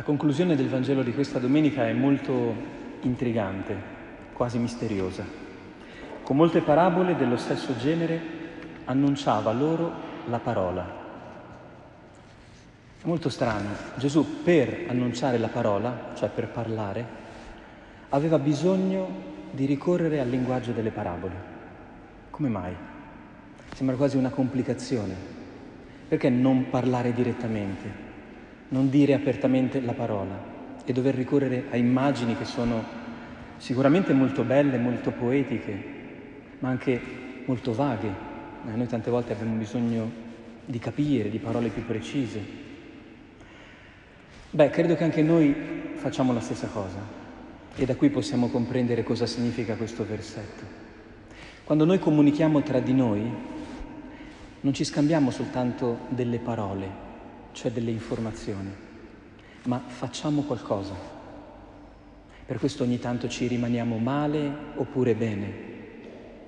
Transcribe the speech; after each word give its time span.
La 0.00 0.06
conclusione 0.06 0.56
del 0.56 0.70
Vangelo 0.70 1.02
di 1.02 1.12
questa 1.12 1.38
domenica 1.38 1.86
è 1.86 1.92
molto 1.92 2.54
intrigante, 3.02 3.76
quasi 4.32 4.56
misteriosa. 4.56 5.26
Con 6.22 6.36
molte 6.36 6.62
parabole 6.62 7.16
dello 7.16 7.36
stesso 7.36 7.76
genere 7.76 8.18
annunciava 8.86 9.52
loro 9.52 9.92
la 10.30 10.38
parola. 10.38 10.86
È 13.02 13.06
molto 13.06 13.28
strano, 13.28 13.68
Gesù 13.96 14.42
per 14.42 14.86
annunciare 14.88 15.36
la 15.36 15.48
parola, 15.48 16.12
cioè 16.14 16.30
per 16.30 16.48
parlare, 16.48 17.06
aveva 18.08 18.38
bisogno 18.38 19.06
di 19.50 19.66
ricorrere 19.66 20.18
al 20.18 20.30
linguaggio 20.30 20.72
delle 20.72 20.92
parabole. 20.92 21.34
Come 22.30 22.48
mai? 22.48 22.74
Sembra 23.74 23.96
quasi 23.96 24.16
una 24.16 24.30
complicazione. 24.30 25.14
Perché 26.08 26.30
non 26.30 26.70
parlare 26.70 27.12
direttamente? 27.12 28.09
Non 28.70 28.90
dire 28.90 29.14
apertamente 29.14 29.80
la 29.80 29.92
parola 29.92 30.58
e 30.84 30.92
dover 30.92 31.14
ricorrere 31.14 31.66
a 31.70 31.76
immagini 31.76 32.36
che 32.36 32.44
sono 32.44 32.82
sicuramente 33.58 34.12
molto 34.12 34.42
belle, 34.42 34.78
molto 34.78 35.10
poetiche, 35.10 35.98
ma 36.60 36.70
anche 36.70 37.00
molto 37.44 37.72
vaghe. 37.72 38.08
Eh, 38.66 38.76
noi 38.76 38.86
tante 38.86 39.10
volte 39.10 39.32
abbiamo 39.32 39.54
bisogno 39.56 40.10
di 40.64 40.78
capire, 40.78 41.30
di 41.30 41.38
parole 41.38 41.68
più 41.68 41.84
precise. 41.84 42.40
Beh, 44.50 44.70
credo 44.70 44.94
che 44.96 45.04
anche 45.04 45.22
noi 45.22 45.54
facciamo 45.94 46.32
la 46.32 46.40
stessa 46.40 46.66
cosa 46.68 46.98
e 47.76 47.84
da 47.84 47.94
qui 47.94 48.10
possiamo 48.10 48.48
comprendere 48.48 49.02
cosa 49.02 49.26
significa 49.26 49.76
questo 49.76 50.04
versetto. 50.04 50.78
Quando 51.64 51.84
noi 51.84 51.98
comunichiamo 51.98 52.62
tra 52.62 52.80
di 52.80 52.92
noi, 52.92 53.30
non 54.62 54.74
ci 54.74 54.84
scambiamo 54.84 55.30
soltanto 55.30 56.00
delle 56.08 56.38
parole, 56.38 57.08
cioè 57.52 57.70
delle 57.70 57.90
informazioni, 57.90 58.70
ma 59.64 59.82
facciamo 59.86 60.42
qualcosa. 60.42 60.94
Per 62.46 62.58
questo 62.58 62.82
ogni 62.82 62.98
tanto 62.98 63.28
ci 63.28 63.46
rimaniamo 63.46 63.98
male 63.98 64.50
oppure 64.74 65.14
bene 65.14 65.68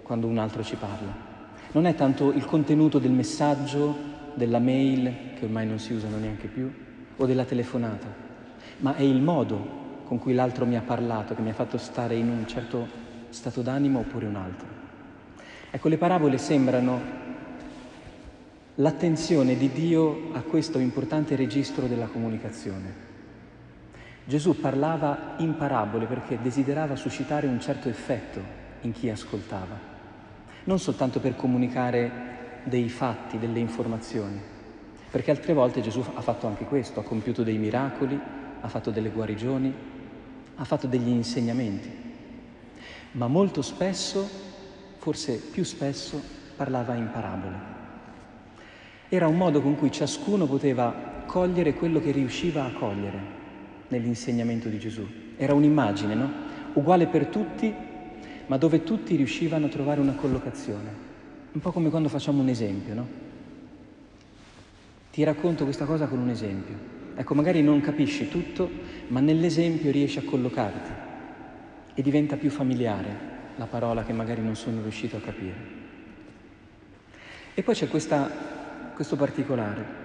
quando 0.02 0.26
un 0.26 0.38
altro 0.38 0.62
ci 0.62 0.76
parla. 0.76 1.30
Non 1.72 1.86
è 1.86 1.94
tanto 1.94 2.32
il 2.32 2.44
contenuto 2.44 2.98
del 2.98 3.12
messaggio, 3.12 3.96
della 4.34 4.58
mail, 4.58 5.34
che 5.38 5.44
ormai 5.44 5.66
non 5.66 5.78
si 5.78 5.92
usano 5.92 6.18
neanche 6.18 6.48
più, 6.48 6.72
o 7.16 7.26
della 7.26 7.44
telefonata, 7.44 8.06
ma 8.78 8.96
è 8.96 9.02
il 9.02 9.20
modo 9.20 9.80
con 10.04 10.18
cui 10.18 10.34
l'altro 10.34 10.66
mi 10.66 10.76
ha 10.76 10.82
parlato, 10.82 11.34
che 11.34 11.40
mi 11.40 11.50
ha 11.50 11.54
fatto 11.54 11.78
stare 11.78 12.14
in 12.16 12.28
un 12.28 12.46
certo 12.46 12.86
stato 13.30 13.62
d'animo 13.62 14.00
oppure 14.00 14.26
un 14.26 14.36
altro. 14.36 14.66
Ecco, 15.70 15.88
le 15.88 15.96
parabole 15.96 16.36
sembrano 16.36 17.00
l'attenzione 18.76 19.56
di 19.58 19.70
Dio 19.70 20.30
a 20.32 20.40
questo 20.40 20.78
importante 20.78 21.36
registro 21.36 21.86
della 21.86 22.06
comunicazione. 22.06 23.10
Gesù 24.24 24.58
parlava 24.58 25.34
in 25.38 25.56
parabole 25.56 26.06
perché 26.06 26.38
desiderava 26.40 26.96
suscitare 26.96 27.46
un 27.46 27.60
certo 27.60 27.90
effetto 27.90 28.40
in 28.82 28.92
chi 28.92 29.10
ascoltava, 29.10 29.78
non 30.64 30.78
soltanto 30.78 31.20
per 31.20 31.36
comunicare 31.36 32.30
dei 32.64 32.88
fatti, 32.88 33.38
delle 33.38 33.58
informazioni, 33.58 34.40
perché 35.10 35.32
altre 35.32 35.52
volte 35.52 35.82
Gesù 35.82 36.02
ha 36.14 36.22
fatto 36.22 36.46
anche 36.46 36.64
questo, 36.64 37.00
ha 37.00 37.04
compiuto 37.04 37.42
dei 37.42 37.58
miracoli, 37.58 38.18
ha 38.60 38.68
fatto 38.68 38.90
delle 38.90 39.10
guarigioni, 39.10 39.74
ha 40.54 40.64
fatto 40.64 40.86
degli 40.86 41.08
insegnamenti, 41.08 41.90
ma 43.12 43.26
molto 43.26 43.60
spesso, 43.60 44.26
forse 44.96 45.36
più 45.36 45.64
spesso, 45.64 46.18
parlava 46.56 46.94
in 46.94 47.10
parabole. 47.10 47.71
Era 49.14 49.28
un 49.28 49.36
modo 49.36 49.60
con 49.60 49.76
cui 49.76 49.92
ciascuno 49.92 50.46
poteva 50.46 51.22
cogliere 51.26 51.74
quello 51.74 52.00
che 52.00 52.12
riusciva 52.12 52.64
a 52.64 52.70
cogliere 52.70 53.18
nell'insegnamento 53.88 54.70
di 54.70 54.78
Gesù. 54.78 55.06
Era 55.36 55.52
un'immagine, 55.52 56.14
no? 56.14 56.32
Uguale 56.72 57.06
per 57.06 57.26
tutti, 57.26 57.74
ma 58.46 58.56
dove 58.56 58.84
tutti 58.84 59.14
riuscivano 59.14 59.66
a 59.66 59.68
trovare 59.68 60.00
una 60.00 60.14
collocazione. 60.14 60.88
Un 61.52 61.60
po' 61.60 61.72
come 61.72 61.90
quando 61.90 62.08
facciamo 62.08 62.40
un 62.40 62.48
esempio, 62.48 62.94
no? 62.94 63.06
Ti 65.10 65.22
racconto 65.24 65.64
questa 65.64 65.84
cosa 65.84 66.06
con 66.06 66.18
un 66.18 66.30
esempio. 66.30 66.76
Ecco, 67.14 67.34
magari 67.34 67.60
non 67.60 67.82
capisci 67.82 68.30
tutto, 68.30 68.70
ma 69.08 69.20
nell'esempio 69.20 69.90
riesci 69.90 70.20
a 70.20 70.24
collocarti 70.24 70.90
e 71.92 72.00
diventa 72.00 72.38
più 72.38 72.48
familiare 72.48 73.14
la 73.56 73.66
parola 73.66 74.04
che 74.04 74.14
magari 74.14 74.40
non 74.40 74.56
sono 74.56 74.80
riuscito 74.80 75.18
a 75.18 75.20
capire. 75.20 75.80
E 77.52 77.62
poi 77.62 77.74
c'è 77.74 77.88
questa 77.88 78.61
questo 78.94 79.16
particolare. 79.16 80.00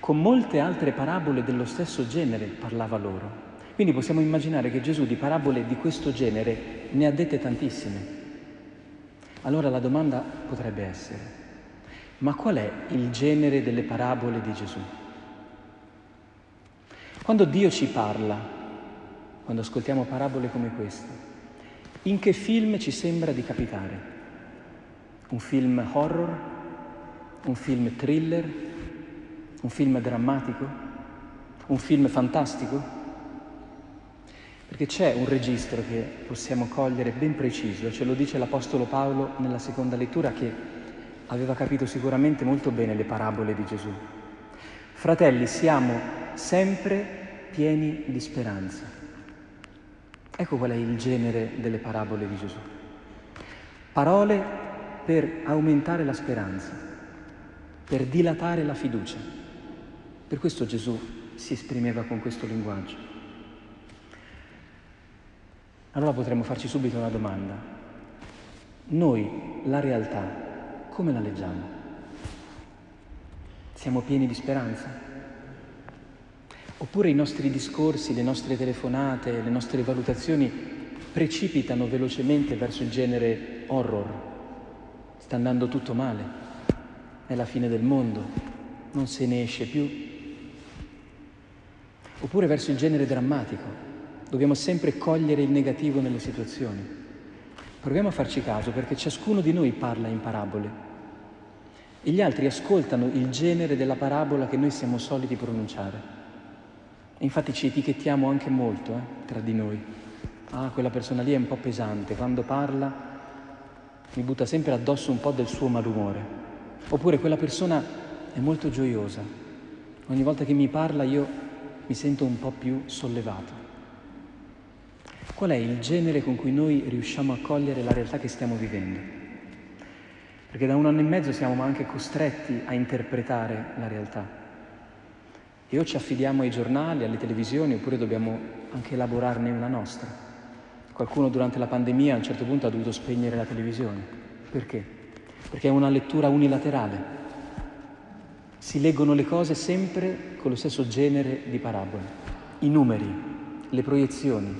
Con 0.00 0.20
molte 0.20 0.58
altre 0.58 0.92
parabole 0.92 1.42
dello 1.42 1.64
stesso 1.64 2.06
genere 2.06 2.44
parlava 2.46 2.96
loro. 2.96 3.46
Quindi 3.74 3.92
possiamo 3.92 4.20
immaginare 4.20 4.70
che 4.70 4.80
Gesù 4.80 5.06
di 5.06 5.14
parabole 5.14 5.66
di 5.66 5.76
questo 5.76 6.12
genere 6.12 6.88
ne 6.90 7.06
ha 7.06 7.12
dette 7.12 7.38
tantissime. 7.38 8.16
Allora 9.42 9.68
la 9.68 9.78
domanda 9.78 10.18
potrebbe 10.18 10.82
essere, 10.82 11.18
ma 12.18 12.34
qual 12.34 12.56
è 12.56 12.70
il 12.88 13.10
genere 13.10 13.62
delle 13.62 13.82
parabole 13.82 14.40
di 14.40 14.52
Gesù? 14.52 14.80
Quando 17.22 17.44
Dio 17.44 17.70
ci 17.70 17.86
parla, 17.86 18.36
quando 19.44 19.62
ascoltiamo 19.62 20.04
parabole 20.04 20.50
come 20.50 20.72
queste, 20.74 21.26
in 22.02 22.18
che 22.18 22.32
film 22.32 22.78
ci 22.78 22.90
sembra 22.90 23.32
di 23.32 23.44
capitare? 23.44 24.00
Un 25.28 25.38
film 25.38 25.86
horror? 25.92 26.56
Un 27.44 27.54
film 27.54 27.96
thriller, 27.96 28.44
un 29.60 29.70
film 29.70 30.00
drammatico, 30.00 30.66
un 31.66 31.78
film 31.78 32.08
fantastico? 32.08 32.96
Perché 34.68 34.86
c'è 34.86 35.14
un 35.14 35.26
registro 35.26 35.82
che 35.88 36.04
possiamo 36.26 36.66
cogliere 36.68 37.10
ben 37.10 37.34
preciso, 37.34 37.90
ce 37.90 38.04
lo 38.04 38.14
dice 38.14 38.38
l'Apostolo 38.38 38.84
Paolo 38.84 39.32
nella 39.38 39.58
seconda 39.58 39.96
lettura 39.96 40.32
che 40.32 40.52
aveva 41.26 41.54
capito 41.54 41.86
sicuramente 41.86 42.44
molto 42.44 42.70
bene 42.70 42.94
le 42.94 43.04
parabole 43.04 43.54
di 43.54 43.64
Gesù. 43.64 43.92
Fratelli, 44.92 45.46
siamo 45.46 45.98
sempre 46.34 47.48
pieni 47.50 48.04
di 48.06 48.20
speranza. 48.20 48.84
Ecco 50.36 50.56
qual 50.56 50.70
è 50.70 50.74
il 50.74 50.96
genere 50.96 51.52
delle 51.56 51.78
parabole 51.78 52.28
di 52.28 52.36
Gesù. 52.36 52.56
Parole 53.92 54.42
per 55.04 55.42
aumentare 55.44 56.04
la 56.04 56.12
speranza 56.12 56.87
per 57.88 58.04
dilatare 58.04 58.64
la 58.64 58.74
fiducia. 58.74 59.16
Per 60.28 60.38
questo 60.38 60.66
Gesù 60.66 60.98
si 61.36 61.54
esprimeva 61.54 62.02
con 62.02 62.20
questo 62.20 62.44
linguaggio. 62.44 62.96
Allora 65.92 66.12
potremmo 66.12 66.42
farci 66.42 66.68
subito 66.68 66.98
una 66.98 67.08
domanda. 67.08 67.56
Noi 68.88 69.62
la 69.64 69.80
realtà 69.80 70.86
come 70.90 71.12
la 71.12 71.20
leggiamo? 71.20 71.76
Siamo 73.72 74.02
pieni 74.02 74.26
di 74.26 74.34
speranza? 74.34 75.06
Oppure 76.76 77.08
i 77.08 77.14
nostri 77.14 77.50
discorsi, 77.50 78.14
le 78.14 78.22
nostre 78.22 78.56
telefonate, 78.56 79.40
le 79.42 79.50
nostre 79.50 79.82
valutazioni 79.82 80.50
precipitano 81.12 81.88
velocemente 81.88 82.54
verso 82.54 82.82
il 82.82 82.90
genere 82.90 83.64
horror? 83.68 84.06
Sta 85.18 85.36
andando 85.36 85.68
tutto 85.68 85.94
male? 85.94 86.47
È 87.28 87.34
la 87.34 87.44
fine 87.44 87.68
del 87.68 87.82
mondo, 87.82 88.24
non 88.92 89.06
se 89.06 89.26
ne 89.26 89.42
esce 89.42 89.66
più. 89.66 89.88
Oppure 92.20 92.46
verso 92.46 92.70
il 92.70 92.78
genere 92.78 93.06
drammatico, 93.06 93.62
dobbiamo 94.30 94.54
sempre 94.54 94.96
cogliere 94.96 95.42
il 95.42 95.50
negativo 95.50 96.00
nelle 96.00 96.18
situazioni. 96.18 96.96
Proviamo 97.80 98.08
a 98.08 98.12
farci 98.12 98.42
caso 98.42 98.70
perché 98.70 98.96
ciascuno 98.96 99.42
di 99.42 99.52
noi 99.52 99.72
parla 99.72 100.08
in 100.08 100.20
parabole 100.20 100.86
e 102.02 102.10
gli 102.10 102.22
altri 102.22 102.46
ascoltano 102.46 103.06
il 103.06 103.28
genere 103.28 103.76
della 103.76 103.94
parabola 103.94 104.46
che 104.46 104.56
noi 104.56 104.70
siamo 104.70 104.96
soliti 104.96 105.36
pronunciare. 105.36 106.16
E 107.18 107.24
infatti 107.24 107.52
ci 107.52 107.66
etichettiamo 107.66 108.26
anche 108.26 108.48
molto 108.48 108.92
eh, 108.92 109.26
tra 109.26 109.40
di 109.40 109.52
noi. 109.52 109.78
Ah, 110.52 110.70
quella 110.72 110.88
persona 110.88 111.22
lì 111.22 111.32
è 111.32 111.36
un 111.36 111.46
po' 111.46 111.56
pesante, 111.56 112.16
quando 112.16 112.42
parla 112.42 113.06
mi 114.14 114.22
butta 114.22 114.46
sempre 114.46 114.72
addosso 114.72 115.10
un 115.10 115.20
po' 115.20 115.32
del 115.32 115.46
suo 115.46 115.68
malumore. 115.68 116.46
Oppure 116.88 117.18
quella 117.18 117.36
persona 117.36 117.82
è 118.32 118.38
molto 118.38 118.70
gioiosa. 118.70 119.22
Ogni 120.06 120.22
volta 120.22 120.44
che 120.44 120.52
mi 120.52 120.68
parla 120.68 121.02
io 121.02 121.26
mi 121.86 121.94
sento 121.94 122.24
un 122.24 122.38
po' 122.38 122.50
più 122.50 122.82
sollevato. 122.86 123.52
Qual 125.34 125.50
è 125.50 125.54
il 125.54 125.78
genere 125.80 126.22
con 126.22 126.36
cui 126.36 126.52
noi 126.52 126.84
riusciamo 126.88 127.32
a 127.32 127.38
cogliere 127.40 127.82
la 127.82 127.92
realtà 127.92 128.18
che 128.18 128.28
stiamo 128.28 128.56
vivendo? 128.56 128.98
Perché 130.50 130.66
da 130.66 130.76
un 130.76 130.86
anno 130.86 131.00
e 131.00 131.04
mezzo 131.04 131.30
siamo 131.30 131.62
anche 131.62 131.86
costretti 131.86 132.62
a 132.64 132.72
interpretare 132.72 133.74
la 133.78 133.86
realtà. 133.86 134.26
E 135.68 135.78
o 135.78 135.84
ci 135.84 135.96
affidiamo 135.96 136.42
ai 136.42 136.50
giornali, 136.50 137.04
alle 137.04 137.18
televisioni, 137.18 137.74
oppure 137.74 137.98
dobbiamo 137.98 138.38
anche 138.72 138.94
elaborarne 138.94 139.50
una 139.50 139.68
nostra. 139.68 140.08
Qualcuno 140.92 141.28
durante 141.28 141.58
la 141.58 141.66
pandemia 141.66 142.14
a 142.14 142.16
un 142.16 142.22
certo 142.22 142.44
punto 142.44 142.66
ha 142.66 142.70
dovuto 142.70 142.92
spegnere 142.92 143.36
la 143.36 143.44
televisione. 143.44 144.00
Perché? 144.50 144.97
Perché 145.50 145.68
è 145.68 145.70
una 145.70 145.88
lettura 145.88 146.28
unilaterale. 146.28 147.16
Si 148.58 148.80
leggono 148.80 149.14
le 149.14 149.24
cose 149.24 149.54
sempre 149.54 150.36
con 150.36 150.50
lo 150.50 150.56
stesso 150.56 150.86
genere 150.86 151.42
di 151.46 151.58
parabole. 151.58 152.26
i 152.60 152.68
numeri, 152.68 153.08
le 153.68 153.82
proiezioni, 153.82 154.54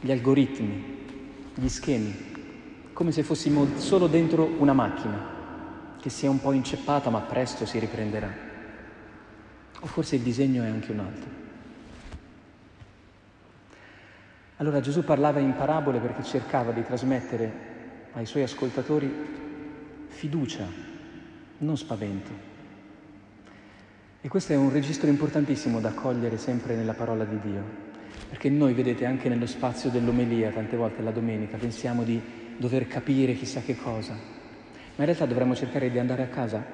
gli 0.00 0.10
algoritmi, 0.10 0.96
gli 1.54 1.68
schemi, 1.68 2.14
come 2.92 3.12
se 3.12 3.22
fossimo 3.22 3.66
solo 3.76 4.06
dentro 4.08 4.44
una 4.58 4.74
macchina 4.74 5.36
che 6.00 6.10
sia 6.10 6.28
un 6.30 6.40
po' 6.40 6.52
inceppata 6.52 7.10
ma 7.10 7.20
presto 7.20 7.64
si 7.64 7.78
riprenderà. 7.78 8.30
O 9.80 9.86
forse 9.86 10.16
il 10.16 10.22
disegno 10.22 10.62
è 10.62 10.68
anche 10.68 10.92
un 10.92 10.98
altro. 10.98 11.30
Allora 14.56 14.80
Gesù 14.80 15.04
parlava 15.04 15.38
in 15.38 15.54
parabole 15.54 16.00
perché 16.00 16.24
cercava 16.24 16.72
di 16.72 16.82
trasmettere 16.82 17.66
ai 18.12 18.26
suoi 18.26 18.42
ascoltatori 18.42 19.46
fiducia, 20.08 20.66
non 21.58 21.76
spavento. 21.76 22.46
E 24.20 24.28
questo 24.28 24.52
è 24.52 24.56
un 24.56 24.72
registro 24.72 25.08
importantissimo 25.08 25.80
da 25.80 25.92
cogliere 25.92 26.38
sempre 26.38 26.74
nella 26.74 26.94
parola 26.94 27.24
di 27.24 27.38
Dio, 27.40 27.62
perché 28.28 28.50
noi, 28.50 28.74
vedete, 28.74 29.06
anche 29.06 29.28
nello 29.28 29.46
spazio 29.46 29.90
dell'omelia, 29.90 30.50
tante 30.50 30.76
volte 30.76 31.02
la 31.02 31.12
domenica, 31.12 31.56
pensiamo 31.56 32.02
di 32.02 32.20
dover 32.56 32.88
capire 32.88 33.34
chissà 33.34 33.60
che 33.60 33.76
cosa, 33.76 34.12
ma 34.12 34.20
in 34.96 35.04
realtà 35.04 35.26
dovremmo 35.26 35.54
cercare 35.54 35.90
di 35.90 35.98
andare 35.98 36.24
a 36.24 36.28
casa 36.28 36.64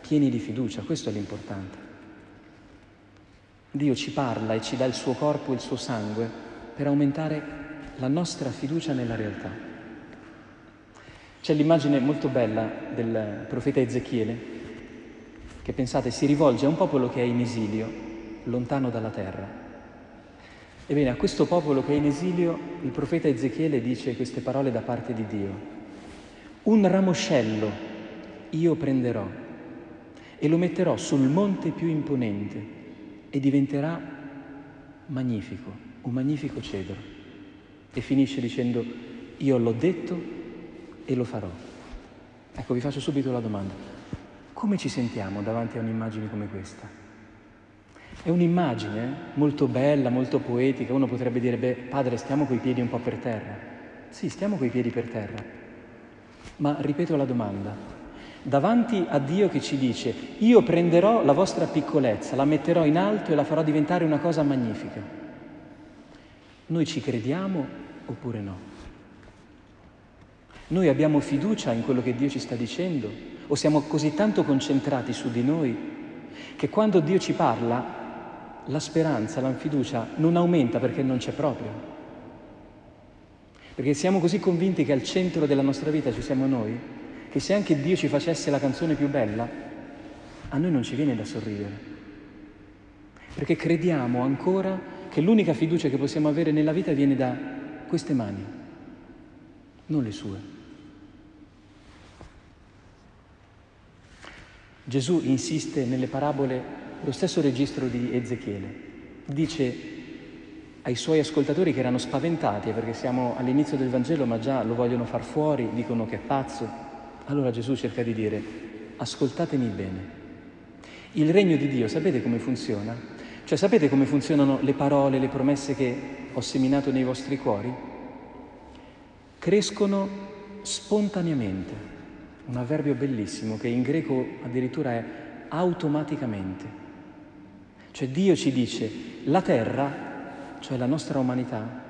pieni 0.00 0.30
di 0.30 0.38
fiducia, 0.38 0.82
questo 0.82 1.10
è 1.10 1.12
l'importante. 1.12 1.84
Dio 3.72 3.94
ci 3.94 4.12
parla 4.12 4.54
e 4.54 4.62
ci 4.62 4.76
dà 4.76 4.86
il 4.86 4.94
suo 4.94 5.12
corpo 5.12 5.52
e 5.52 5.56
il 5.56 5.60
suo 5.60 5.76
sangue 5.76 6.28
per 6.74 6.86
aumentare 6.86 7.42
la 7.96 8.08
nostra 8.08 8.50
fiducia 8.50 8.94
nella 8.94 9.16
realtà. 9.16 9.65
C'è 11.46 11.54
l'immagine 11.54 12.00
molto 12.00 12.26
bella 12.26 12.68
del 12.92 13.46
profeta 13.48 13.78
Ezechiele 13.78 14.36
che 15.62 15.72
pensate 15.72 16.10
si 16.10 16.26
rivolge 16.26 16.66
a 16.66 16.68
un 16.68 16.74
popolo 16.74 17.08
che 17.08 17.20
è 17.20 17.24
in 17.24 17.38
esilio, 17.38 17.88
lontano 18.42 18.90
dalla 18.90 19.10
terra. 19.10 19.46
Ebbene, 20.88 21.08
a 21.08 21.14
questo 21.14 21.46
popolo 21.46 21.84
che 21.84 21.92
è 21.92 21.94
in 21.94 22.06
esilio, 22.06 22.58
il 22.82 22.90
profeta 22.90 23.28
Ezechiele 23.28 23.80
dice 23.80 24.16
queste 24.16 24.40
parole 24.40 24.72
da 24.72 24.80
parte 24.80 25.14
di 25.14 25.24
Dio. 25.24 25.50
Un 26.64 26.88
ramoscello 26.88 27.70
io 28.50 28.74
prenderò 28.74 29.28
e 30.40 30.48
lo 30.48 30.56
metterò 30.56 30.96
sul 30.96 31.28
monte 31.28 31.70
più 31.70 31.86
imponente 31.86 32.60
e 33.30 33.38
diventerà 33.38 34.00
magnifico, 35.06 35.70
un 36.02 36.12
magnifico 36.12 36.60
cedro. 36.60 36.96
E 37.92 38.00
finisce 38.00 38.40
dicendo, 38.40 38.84
io 39.36 39.58
l'ho 39.58 39.72
detto 39.78 40.36
e 41.06 41.14
lo 41.14 41.24
farò. 41.24 41.48
Ecco, 42.54 42.74
vi 42.74 42.80
faccio 42.80 43.00
subito 43.00 43.32
la 43.32 43.40
domanda. 43.40 43.72
Come 44.52 44.76
ci 44.76 44.88
sentiamo 44.88 45.40
davanti 45.40 45.78
a 45.78 45.80
un'immagine 45.80 46.28
come 46.28 46.48
questa? 46.48 46.86
È 48.22 48.28
un'immagine 48.28 49.14
molto 49.34 49.66
bella, 49.66 50.10
molto 50.10 50.40
poetica. 50.40 50.92
Uno 50.92 51.06
potrebbe 51.06 51.40
dire, 51.40 51.56
beh, 51.56 51.74
padre, 51.88 52.16
stiamo 52.16 52.46
coi 52.46 52.58
piedi 52.58 52.80
un 52.80 52.88
po' 52.88 52.98
per 52.98 53.14
terra. 53.16 53.56
Sì, 54.08 54.28
stiamo 54.28 54.56
coi 54.56 54.68
piedi 54.68 54.90
per 54.90 55.08
terra. 55.08 55.42
Ma 56.56 56.76
ripeto 56.80 57.16
la 57.16 57.24
domanda. 57.24 57.74
Davanti 58.42 59.04
a 59.08 59.18
Dio 59.18 59.48
che 59.48 59.60
ci 59.60 59.76
dice, 59.76 60.14
io 60.38 60.62
prenderò 60.62 61.24
la 61.24 61.32
vostra 61.32 61.66
piccolezza, 61.66 62.36
la 62.36 62.44
metterò 62.44 62.84
in 62.84 62.96
alto 62.96 63.32
e 63.32 63.34
la 63.34 63.44
farò 63.44 63.62
diventare 63.62 64.04
una 64.04 64.18
cosa 64.18 64.42
magnifica. 64.42 65.00
Noi 66.66 66.86
ci 66.86 67.00
crediamo 67.00 67.66
oppure 68.06 68.40
no? 68.40 68.75
Noi 70.68 70.88
abbiamo 70.88 71.20
fiducia 71.20 71.72
in 71.72 71.84
quello 71.84 72.02
che 72.02 72.14
Dio 72.14 72.28
ci 72.28 72.40
sta 72.40 72.56
dicendo 72.56 73.08
o 73.46 73.54
siamo 73.54 73.82
così 73.82 74.14
tanto 74.14 74.42
concentrati 74.42 75.12
su 75.12 75.30
di 75.30 75.42
noi 75.42 75.76
che 76.56 76.68
quando 76.68 77.00
Dio 77.00 77.18
ci 77.18 77.32
parla 77.34 78.62
la 78.66 78.80
speranza, 78.80 79.40
la 79.40 79.54
fiducia 79.54 80.08
non 80.16 80.36
aumenta 80.36 80.80
perché 80.80 81.02
non 81.02 81.18
c'è 81.18 81.32
proprio. 81.32 81.94
Perché 83.74 83.94
siamo 83.94 84.18
così 84.18 84.40
convinti 84.40 84.84
che 84.84 84.92
al 84.92 85.04
centro 85.04 85.46
della 85.46 85.62
nostra 85.62 85.90
vita 85.90 86.12
ci 86.12 86.22
siamo 86.22 86.46
noi, 86.46 86.76
che 87.30 87.38
se 87.38 87.54
anche 87.54 87.80
Dio 87.80 87.94
ci 87.94 88.08
facesse 88.08 88.50
la 88.50 88.58
canzone 88.58 88.94
più 88.94 89.08
bella, 89.08 89.48
a 90.48 90.58
noi 90.58 90.70
non 90.70 90.82
ci 90.82 90.96
viene 90.96 91.14
da 91.14 91.24
sorridere. 91.24 91.94
Perché 93.34 93.54
crediamo 93.54 94.22
ancora 94.22 94.80
che 95.10 95.20
l'unica 95.20 95.52
fiducia 95.52 95.88
che 95.88 95.98
possiamo 95.98 96.28
avere 96.28 96.50
nella 96.50 96.72
vita 96.72 96.92
viene 96.92 97.14
da 97.14 97.36
queste 97.86 98.14
mani, 98.14 98.44
non 99.86 100.02
le 100.02 100.10
sue. 100.10 100.55
Gesù 104.88 105.20
insiste 105.24 105.84
nelle 105.84 106.06
parabole 106.06 106.62
lo 107.02 107.10
stesso 107.10 107.40
registro 107.40 107.88
di 107.88 108.10
Ezechiele. 108.14 108.84
Dice 109.24 109.74
ai 110.82 110.94
suoi 110.94 111.18
ascoltatori 111.18 111.74
che 111.74 111.80
erano 111.80 111.98
spaventati 111.98 112.70
perché 112.70 112.94
siamo 112.94 113.34
all'inizio 113.36 113.76
del 113.76 113.88
Vangelo 113.88 114.26
ma 114.26 114.38
già 114.38 114.62
lo 114.62 114.76
vogliono 114.76 115.04
far 115.04 115.24
fuori, 115.24 115.70
dicono 115.74 116.06
che 116.06 116.14
è 116.14 116.20
pazzo. 116.20 116.68
Allora 117.24 117.50
Gesù 117.50 117.74
cerca 117.74 118.04
di 118.04 118.14
dire, 118.14 118.40
ascoltatemi 118.96 119.66
bene. 119.66 120.14
Il 121.14 121.32
regno 121.32 121.56
di 121.56 121.66
Dio, 121.66 121.88
sapete 121.88 122.22
come 122.22 122.38
funziona? 122.38 122.96
Cioè 123.42 123.58
sapete 123.58 123.88
come 123.88 124.04
funzionano 124.04 124.60
le 124.62 124.72
parole, 124.74 125.18
le 125.18 125.26
promesse 125.26 125.74
che 125.74 125.96
ho 126.32 126.40
seminato 126.40 126.92
nei 126.92 127.02
vostri 127.02 127.38
cuori? 127.38 127.74
Crescono 129.40 130.08
spontaneamente 130.62 131.95
un 132.46 132.56
avverbio 132.56 132.94
bellissimo 132.94 133.56
che 133.56 133.68
in 133.68 133.82
greco 133.82 134.24
addirittura 134.42 134.92
è 134.92 135.04
automaticamente. 135.48 136.84
Cioè 137.90 138.08
Dio 138.08 138.36
ci 138.36 138.52
dice, 138.52 138.90
la 139.24 139.42
terra, 139.42 140.58
cioè 140.60 140.76
la 140.76 140.86
nostra 140.86 141.18
umanità, 141.18 141.84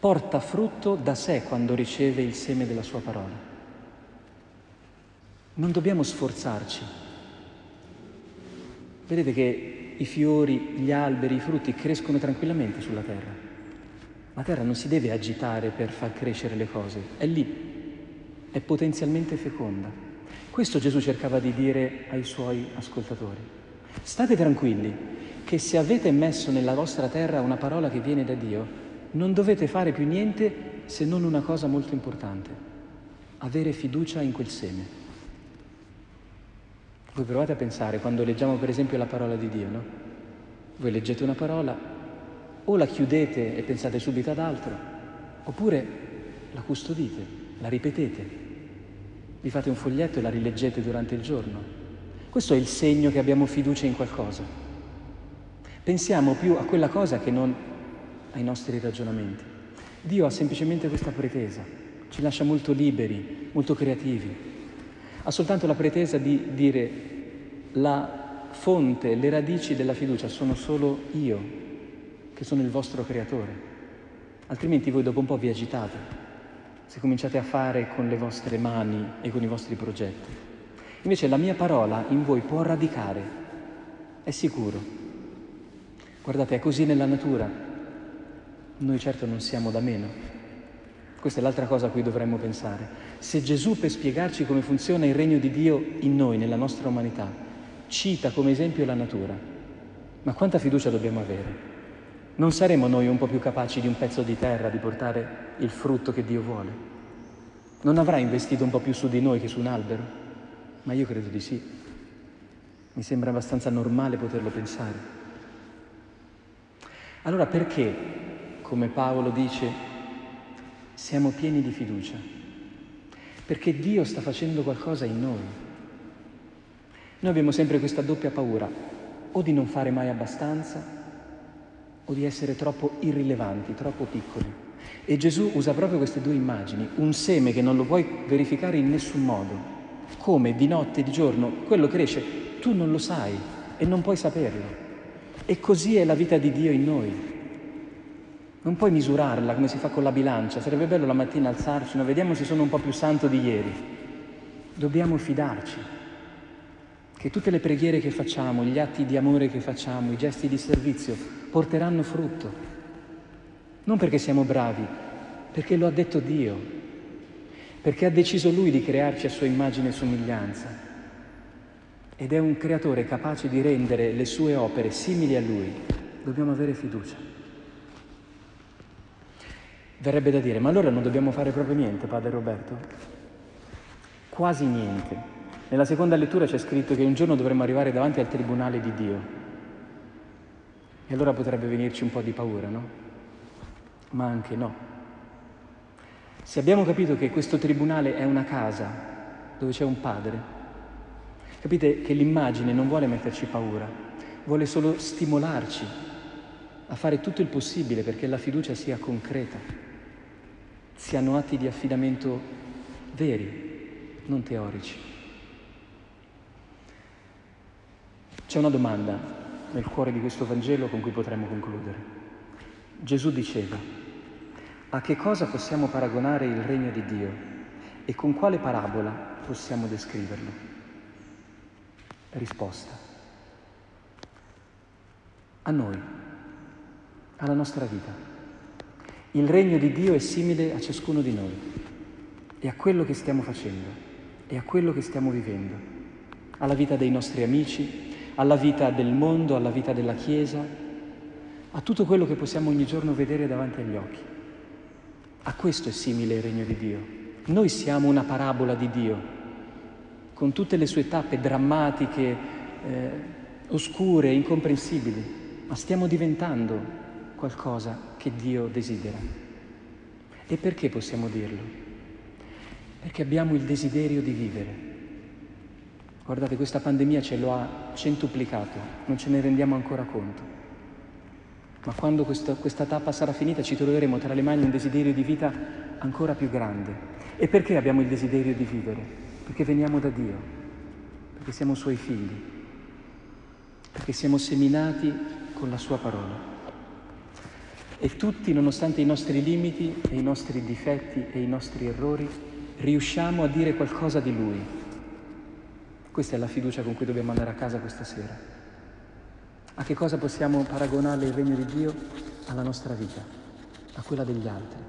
porta 0.00 0.40
frutto 0.40 0.94
da 0.94 1.14
sé 1.14 1.42
quando 1.42 1.74
riceve 1.74 2.22
il 2.22 2.34
seme 2.34 2.66
della 2.66 2.82
sua 2.82 3.00
parola. 3.00 3.46
Non 5.54 5.72
dobbiamo 5.72 6.02
sforzarci. 6.02 6.82
Vedete 9.06 9.32
che 9.32 9.94
i 9.96 10.04
fiori, 10.04 10.74
gli 10.78 10.92
alberi, 10.92 11.34
i 11.34 11.40
frutti 11.40 11.74
crescono 11.74 12.18
tranquillamente 12.18 12.80
sulla 12.80 13.00
terra. 13.00 13.46
La 14.34 14.42
terra 14.42 14.62
non 14.62 14.76
si 14.76 14.86
deve 14.86 15.10
agitare 15.10 15.70
per 15.70 15.90
far 15.90 16.12
crescere 16.12 16.54
le 16.54 16.70
cose, 16.70 17.00
è 17.18 17.26
lì, 17.26 17.67
è 18.50 18.60
potenzialmente 18.60 19.36
feconda. 19.36 19.90
Questo 20.50 20.78
Gesù 20.78 21.00
cercava 21.00 21.38
di 21.38 21.52
dire 21.52 22.04
ai 22.10 22.24
suoi 22.24 22.66
ascoltatori. 22.74 23.40
State 24.02 24.36
tranquilli 24.36 25.16
che 25.44 25.58
se 25.58 25.78
avete 25.78 26.10
messo 26.10 26.50
nella 26.50 26.74
vostra 26.74 27.08
terra 27.08 27.40
una 27.40 27.56
parola 27.56 27.88
che 27.88 28.00
viene 28.00 28.24
da 28.24 28.34
Dio, 28.34 28.66
non 29.12 29.32
dovete 29.32 29.66
fare 29.66 29.92
più 29.92 30.06
niente 30.06 30.82
se 30.86 31.04
non 31.04 31.24
una 31.24 31.40
cosa 31.40 31.66
molto 31.66 31.94
importante, 31.94 32.50
avere 33.38 33.72
fiducia 33.72 34.20
in 34.20 34.32
quel 34.32 34.48
seme. 34.48 34.96
Voi 37.14 37.24
provate 37.24 37.52
a 37.52 37.56
pensare, 37.56 37.98
quando 37.98 38.24
leggiamo 38.24 38.56
per 38.56 38.68
esempio 38.68 38.98
la 38.98 39.06
parola 39.06 39.36
di 39.36 39.48
Dio, 39.48 39.68
no? 39.68 39.82
Voi 40.76 40.90
leggete 40.90 41.22
una 41.24 41.34
parola, 41.34 41.76
o 42.64 42.76
la 42.76 42.86
chiudete 42.86 43.56
e 43.56 43.62
pensate 43.62 43.98
subito 43.98 44.30
ad 44.30 44.38
altro, 44.38 44.72
oppure 45.44 45.86
la 46.52 46.60
custodite, 46.60 47.46
la 47.60 47.68
ripetete, 47.68 48.46
vi 49.40 49.50
fate 49.50 49.68
un 49.68 49.76
foglietto 49.76 50.18
e 50.18 50.22
la 50.22 50.30
rileggete 50.30 50.82
durante 50.82 51.14
il 51.14 51.20
giorno. 51.20 51.76
Questo 52.28 52.54
è 52.54 52.56
il 52.56 52.66
segno 52.66 53.10
che 53.10 53.18
abbiamo 53.18 53.46
fiducia 53.46 53.86
in 53.86 53.96
qualcosa. 53.96 54.42
Pensiamo 55.82 56.34
più 56.34 56.54
a 56.54 56.64
quella 56.64 56.88
cosa 56.88 57.18
che 57.18 57.30
non 57.30 57.54
ai 58.32 58.42
nostri 58.42 58.78
ragionamenti. 58.78 59.42
Dio 60.02 60.26
ha 60.26 60.30
semplicemente 60.30 60.88
questa 60.88 61.10
pretesa, 61.10 61.64
ci 62.10 62.22
lascia 62.22 62.44
molto 62.44 62.72
liberi, 62.72 63.48
molto 63.52 63.74
creativi. 63.74 64.46
Ha 65.22 65.30
soltanto 65.30 65.66
la 65.66 65.74
pretesa 65.74 66.18
di 66.18 66.48
dire 66.52 66.90
la 67.72 68.46
fonte, 68.50 69.14
le 69.14 69.30
radici 69.30 69.74
della 69.74 69.94
fiducia 69.94 70.28
sono 70.28 70.54
solo 70.54 70.98
io, 71.12 71.40
che 72.34 72.44
sono 72.44 72.62
il 72.62 72.70
vostro 72.70 73.04
creatore. 73.04 73.66
Altrimenti 74.46 74.90
voi 74.90 75.02
dopo 75.02 75.20
un 75.20 75.26
po' 75.26 75.36
vi 75.36 75.48
agitate, 75.48 76.26
se 76.88 77.00
cominciate 77.00 77.36
a 77.36 77.42
fare 77.42 77.88
con 77.94 78.08
le 78.08 78.16
vostre 78.16 78.56
mani 78.56 79.06
e 79.20 79.30
con 79.30 79.42
i 79.42 79.46
vostri 79.46 79.74
progetti. 79.74 80.34
Invece 81.02 81.28
la 81.28 81.36
mia 81.36 81.54
parola 81.54 82.06
in 82.08 82.24
voi 82.24 82.40
può 82.40 82.62
radicare, 82.62 83.22
è 84.24 84.30
sicuro. 84.30 84.80
Guardate, 86.22 86.56
è 86.56 86.58
così 86.58 86.86
nella 86.86 87.04
natura. 87.04 87.48
Noi 88.78 88.98
certo 88.98 89.26
non 89.26 89.40
siamo 89.40 89.70
da 89.70 89.80
meno. 89.80 90.06
Questa 91.20 91.40
è 91.40 91.42
l'altra 91.42 91.66
cosa 91.66 91.86
a 91.86 91.90
cui 91.90 92.02
dovremmo 92.02 92.38
pensare. 92.38 92.88
Se 93.18 93.42
Gesù 93.42 93.78
per 93.78 93.90
spiegarci 93.90 94.46
come 94.46 94.62
funziona 94.62 95.04
il 95.04 95.14
regno 95.14 95.38
di 95.38 95.50
Dio 95.50 95.84
in 96.00 96.16
noi, 96.16 96.38
nella 96.38 96.56
nostra 96.56 96.88
umanità, 96.88 97.30
cita 97.88 98.30
come 98.30 98.52
esempio 98.52 98.86
la 98.86 98.94
natura, 98.94 99.36
ma 100.22 100.32
quanta 100.32 100.58
fiducia 100.58 100.88
dobbiamo 100.88 101.20
avere? 101.20 101.67
Non 102.38 102.52
saremo 102.52 102.86
noi 102.86 103.08
un 103.08 103.18
po' 103.18 103.26
più 103.26 103.40
capaci 103.40 103.80
di 103.80 103.88
un 103.88 103.98
pezzo 103.98 104.22
di 104.22 104.38
terra 104.38 104.68
di 104.68 104.78
portare 104.78 105.54
il 105.58 105.70
frutto 105.70 106.12
che 106.12 106.24
Dio 106.24 106.40
vuole? 106.40 106.70
Non 107.80 107.98
avrà 107.98 108.18
investito 108.18 108.62
un 108.62 108.70
po' 108.70 108.78
più 108.78 108.92
su 108.92 109.08
di 109.08 109.20
noi 109.20 109.40
che 109.40 109.48
su 109.48 109.58
un 109.58 109.66
albero? 109.66 110.02
Ma 110.84 110.92
io 110.92 111.04
credo 111.04 111.28
di 111.28 111.40
sì. 111.40 111.60
Mi 112.92 113.02
sembra 113.02 113.30
abbastanza 113.30 113.70
normale 113.70 114.16
poterlo 114.16 114.50
pensare. 114.50 115.16
Allora 117.22 117.46
perché, 117.46 117.94
come 118.62 118.86
Paolo 118.86 119.30
dice, 119.30 119.68
siamo 120.94 121.30
pieni 121.30 121.60
di 121.60 121.72
fiducia? 121.72 122.16
Perché 123.46 123.76
Dio 123.76 124.04
sta 124.04 124.20
facendo 124.20 124.62
qualcosa 124.62 125.04
in 125.04 125.20
noi. 125.20 125.40
Noi 127.18 127.30
abbiamo 127.30 127.50
sempre 127.50 127.80
questa 127.80 128.00
doppia 128.00 128.30
paura, 128.30 128.68
o 129.32 129.42
di 129.42 129.52
non 129.52 129.66
fare 129.66 129.90
mai 129.90 130.08
abbastanza, 130.08 130.97
o 132.10 132.14
di 132.14 132.24
essere 132.24 132.56
troppo 132.56 132.92
irrilevanti, 133.00 133.74
troppo 133.74 134.04
piccoli. 134.04 134.50
E 135.04 135.16
Gesù 135.18 135.50
usa 135.54 135.74
proprio 135.74 135.98
queste 135.98 136.22
due 136.22 136.32
immagini, 136.34 136.88
un 136.96 137.12
seme 137.12 137.52
che 137.52 137.60
non 137.60 137.76
lo 137.76 137.84
puoi 137.84 138.24
verificare 138.26 138.78
in 138.78 138.88
nessun 138.88 139.24
modo, 139.24 139.76
come 140.16 140.54
di 140.54 140.66
notte 140.66 141.00
e 141.00 141.02
di 141.02 141.12
giorno, 141.12 141.52
quello 141.66 141.86
cresce, 141.86 142.60
tu 142.60 142.74
non 142.74 142.90
lo 142.90 142.98
sai 142.98 143.38
e 143.76 143.84
non 143.84 144.00
puoi 144.00 144.16
saperlo. 144.16 144.86
E 145.44 145.60
così 145.60 145.96
è 145.96 146.04
la 146.04 146.14
vita 146.14 146.38
di 146.38 146.50
Dio 146.50 146.70
in 146.70 146.84
noi. 146.84 147.12
Non 148.62 148.76
puoi 148.76 148.90
misurarla 148.90 149.54
come 149.54 149.68
si 149.68 149.76
fa 149.76 149.88
con 149.88 150.02
la 150.02 150.12
bilancia, 150.12 150.62
sarebbe 150.62 150.86
bello 150.86 151.06
la 151.06 151.12
mattina 151.12 151.50
alzarci, 151.50 151.98
no? 151.98 152.04
vediamo 152.04 152.32
se 152.32 152.44
sono 152.44 152.62
un 152.62 152.70
po' 152.70 152.78
più 152.78 152.92
santo 152.92 153.26
di 153.26 153.40
ieri. 153.40 153.72
Dobbiamo 154.74 155.16
fidarci 155.18 155.96
che 157.18 157.30
tutte 157.30 157.50
le 157.50 157.60
preghiere 157.60 158.00
che 158.00 158.10
facciamo, 158.10 158.64
gli 158.64 158.78
atti 158.78 159.04
di 159.04 159.18
amore 159.18 159.50
che 159.50 159.60
facciamo, 159.60 160.12
i 160.12 160.16
gesti 160.16 160.48
di 160.48 160.56
servizio 160.56 161.14
porteranno 161.50 162.02
frutto 162.02 162.68
non 163.88 163.96
perché 163.96 164.18
siamo 164.18 164.44
bravi, 164.44 164.86
perché 165.50 165.76
lo 165.76 165.86
ha 165.86 165.90
detto 165.90 166.18
Dio, 166.18 166.54
perché 167.80 168.04
ha 168.04 168.10
deciso 168.10 168.50
Lui 168.50 168.70
di 168.70 168.84
crearci 168.84 169.24
a 169.24 169.30
sua 169.30 169.46
immagine 169.46 169.88
e 169.88 169.92
somiglianza. 169.92 170.86
Ed 172.14 172.34
è 172.34 172.38
un 172.38 172.58
creatore 172.58 173.06
capace 173.06 173.48
di 173.48 173.62
rendere 173.62 174.12
le 174.12 174.26
sue 174.26 174.54
opere 174.54 174.90
simili 174.90 175.36
a 175.36 175.40
Lui. 175.40 175.72
Dobbiamo 176.22 176.50
avere 176.50 176.74
fiducia. 176.74 177.16
Verrebbe 179.96 180.32
da 180.32 180.40
dire, 180.40 180.58
ma 180.58 180.68
allora 180.68 180.90
non 180.90 181.02
dobbiamo 181.02 181.30
fare 181.30 181.50
proprio 181.50 181.74
niente, 181.74 182.06
Padre 182.06 182.28
Roberto? 182.28 182.76
Quasi 184.28 184.66
niente. 184.66 185.37
Nella 185.68 185.84
seconda 185.84 186.16
lettura 186.16 186.46
c'è 186.46 186.58
scritto 186.58 186.94
che 186.94 187.04
un 187.04 187.14
giorno 187.14 187.36
dovremo 187.36 187.62
arrivare 187.62 187.92
davanti 187.92 188.20
al 188.20 188.28
tribunale 188.28 188.80
di 188.80 188.94
Dio. 188.94 189.20
E 191.06 191.14
allora 191.14 191.32
potrebbe 191.32 191.66
venirci 191.66 192.02
un 192.02 192.10
po' 192.10 192.20
di 192.20 192.32
paura, 192.32 192.68
no? 192.68 193.06
ma 194.10 194.26
anche 194.26 194.56
no. 194.56 194.86
Se 196.42 196.60
abbiamo 196.60 196.84
capito 196.84 197.16
che 197.16 197.30
questo 197.30 197.58
tribunale 197.58 198.16
è 198.16 198.24
una 198.24 198.44
casa 198.44 198.90
dove 199.58 199.72
c'è 199.72 199.84
un 199.84 200.00
padre, 200.00 200.40
capite 201.60 202.00
che 202.00 202.14
l'immagine 202.14 202.72
non 202.72 202.88
vuole 202.88 203.06
metterci 203.06 203.46
paura, 203.46 203.86
vuole 204.44 204.64
solo 204.64 204.98
stimolarci 204.98 205.84
a 206.86 206.94
fare 206.94 207.20
tutto 207.20 207.42
il 207.42 207.48
possibile 207.48 208.02
perché 208.02 208.26
la 208.26 208.38
fiducia 208.38 208.74
sia 208.74 208.96
concreta, 208.96 209.58
siano 210.94 211.36
atti 211.36 211.58
di 211.58 211.66
affidamento 211.66 212.40
veri, 213.14 214.22
non 214.26 214.42
teorici. 214.42 215.16
C'è 218.48 218.58
una 218.58 218.70
domanda 218.70 219.18
nel 219.72 219.84
cuore 219.84 220.10
di 220.10 220.20
questo 220.20 220.46
Vangelo 220.46 220.88
con 220.88 221.02
cui 221.02 221.10
potremmo 221.10 221.46
concludere. 221.48 221.98
Gesù 222.98 223.30
diceva, 223.30 223.76
a 224.88 225.00
che 225.02 225.16
cosa 225.16 225.44
possiamo 225.44 225.88
paragonare 225.88 226.46
il 226.46 226.62
regno 226.62 226.90
di 226.90 227.04
Dio 227.04 227.30
e 228.06 228.14
con 228.14 228.32
quale 228.32 228.56
parabola 228.56 229.10
possiamo 229.46 229.86
descriverlo? 229.86 230.50
Risposta. 232.30 232.92
A 235.64 235.70
noi, 235.70 236.00
alla 237.36 237.54
nostra 237.54 237.84
vita. 237.84 238.14
Il 239.32 239.46
regno 239.46 239.76
di 239.76 239.92
Dio 239.92 240.14
è 240.14 240.18
simile 240.18 240.72
a 240.72 240.80
ciascuno 240.80 241.20
di 241.20 241.34
noi 241.34 241.52
e 242.60 242.66
a 242.66 242.72
quello 242.72 243.04
che 243.04 243.12
stiamo 243.12 243.42
facendo 243.42 243.88
e 244.46 244.56
a 244.56 244.62
quello 244.62 244.94
che 244.94 245.02
stiamo 245.02 245.30
vivendo, 245.30 245.74
alla 246.56 246.72
vita 246.72 246.96
dei 246.96 247.10
nostri 247.10 247.42
amici, 247.42 248.07
alla 248.38 248.54
vita 248.54 248.90
del 248.90 249.12
mondo, 249.12 249.56
alla 249.56 249.70
vita 249.70 249.92
della 249.92 250.14
Chiesa, 250.14 250.64
a 251.72 251.80
tutto 251.80 252.04
quello 252.04 252.24
che 252.24 252.34
possiamo 252.34 252.70
ogni 252.70 252.86
giorno 252.86 253.12
vedere 253.12 253.48
davanti 253.48 253.80
agli 253.80 253.96
occhi. 253.96 254.20
A 255.42 255.54
questo 255.54 255.88
è 255.88 255.92
simile 255.92 256.34
il 256.34 256.42
regno 256.42 256.64
di 256.64 256.76
Dio. 256.76 256.98
Noi 257.46 257.68
siamo 257.68 258.06
una 258.06 258.22
parabola 258.22 258.74
di 258.74 258.90
Dio, 258.90 259.20
con 260.34 260.52
tutte 260.52 260.76
le 260.76 260.86
sue 260.86 261.08
tappe 261.08 261.40
drammatiche, 261.40 262.36
eh, 262.86 263.10
oscure, 263.68 264.30
incomprensibili, 264.30 265.64
ma 265.66 265.74
stiamo 265.74 266.06
diventando 266.06 266.80
qualcosa 267.34 268.14
che 268.16 268.30
Dio 268.36 268.66
desidera. 268.66 269.18
E 270.46 270.56
perché 270.56 270.88
possiamo 270.88 271.26
dirlo? 271.26 271.60
Perché 273.02 273.22
abbiamo 273.22 273.54
il 273.54 273.62
desiderio 273.62 274.22
di 274.22 274.30
vivere. 274.30 274.87
Guardate, 276.28 276.56
questa 276.56 276.80
pandemia 276.80 277.22
ce 277.22 277.38
lo 277.38 277.54
ha 277.54 277.92
centuplicato, 277.94 278.78
non 279.06 279.16
ce 279.16 279.30
ne 279.30 279.40
rendiamo 279.40 279.74
ancora 279.74 280.02
conto. 280.02 280.42
Ma 281.86 281.94
quando 281.94 282.24
questa, 282.24 282.52
questa 282.52 282.84
tappa 282.84 283.12
sarà 283.12 283.32
finita 283.32 283.62
ci 283.62 283.74
troveremo 283.74 284.18
tra 284.18 284.34
le 284.34 284.42
mani 284.42 284.62
un 284.62 284.70
desiderio 284.70 285.14
di 285.14 285.22
vita 285.22 285.50
ancora 285.96 286.34
più 286.34 286.50
grande. 286.50 286.94
E 287.38 287.48
perché 287.48 287.78
abbiamo 287.78 288.02
il 288.02 288.08
desiderio 288.08 288.52
di 288.52 288.64
vivere? 288.64 289.00
Perché 289.46 289.64
veniamo 289.64 290.00
da 290.00 290.10
Dio, 290.10 290.34
perché 291.32 291.52
siamo 291.52 291.74
Suoi 291.74 291.96
figli, 291.96 292.42
perché 293.90 294.12
siamo 294.12 294.36
seminati 294.36 295.10
con 295.54 295.70
la 295.70 295.78
Sua 295.78 295.96
parola. 295.96 296.38
E 297.98 298.16
tutti, 298.16 298.52
nonostante 298.52 299.00
i 299.00 299.06
nostri 299.06 299.42
limiti 299.42 300.02
e 300.10 300.18
i 300.18 300.22
nostri 300.22 300.62
difetti 300.62 301.24
e 301.32 301.40
i 301.40 301.46
nostri 301.46 301.86
errori, 301.86 302.28
riusciamo 302.80 303.44
a 303.44 303.46
dire 303.46 303.74
qualcosa 303.74 304.20
di 304.20 304.36
Lui. 304.36 304.77
Questa 306.18 306.34
è 306.34 306.38
la 306.40 306.48
fiducia 306.48 306.82
con 306.82 306.96
cui 306.96 307.06
dobbiamo 307.06 307.30
andare 307.30 307.50
a 307.50 307.54
casa 307.54 307.78
questa 307.78 308.02
sera. 308.02 308.36
A 309.76 309.84
che 309.84 309.94
cosa 309.94 310.18
possiamo 310.18 310.64
paragonare 310.64 311.24
il 311.26 311.32
regno 311.32 311.54
di 311.54 311.64
Dio? 311.64 311.94
Alla 312.46 312.62
nostra 312.62 312.92
vita, 312.94 313.22
a 313.92 314.02
quella 314.02 314.24
degli 314.24 314.48
altri. 314.48 314.80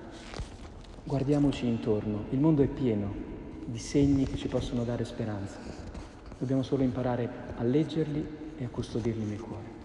Guardiamoci 1.04 1.68
intorno, 1.68 2.26
il 2.32 2.40
mondo 2.40 2.64
è 2.64 2.68
pieno 2.68 3.14
di 3.64 3.78
segni 3.78 4.26
che 4.26 4.38
ci 4.38 4.48
possono 4.48 4.84
dare 4.84 5.06
speranza. 5.06 5.60
Dobbiamo 6.36 6.64
solo 6.64 6.82
imparare 6.82 7.30
a 7.58 7.64
leggerli 7.64 8.28
e 8.58 8.66
a 8.66 8.70
custodirli 8.70 9.26
nel 9.26 9.40
cuore. 9.40 9.79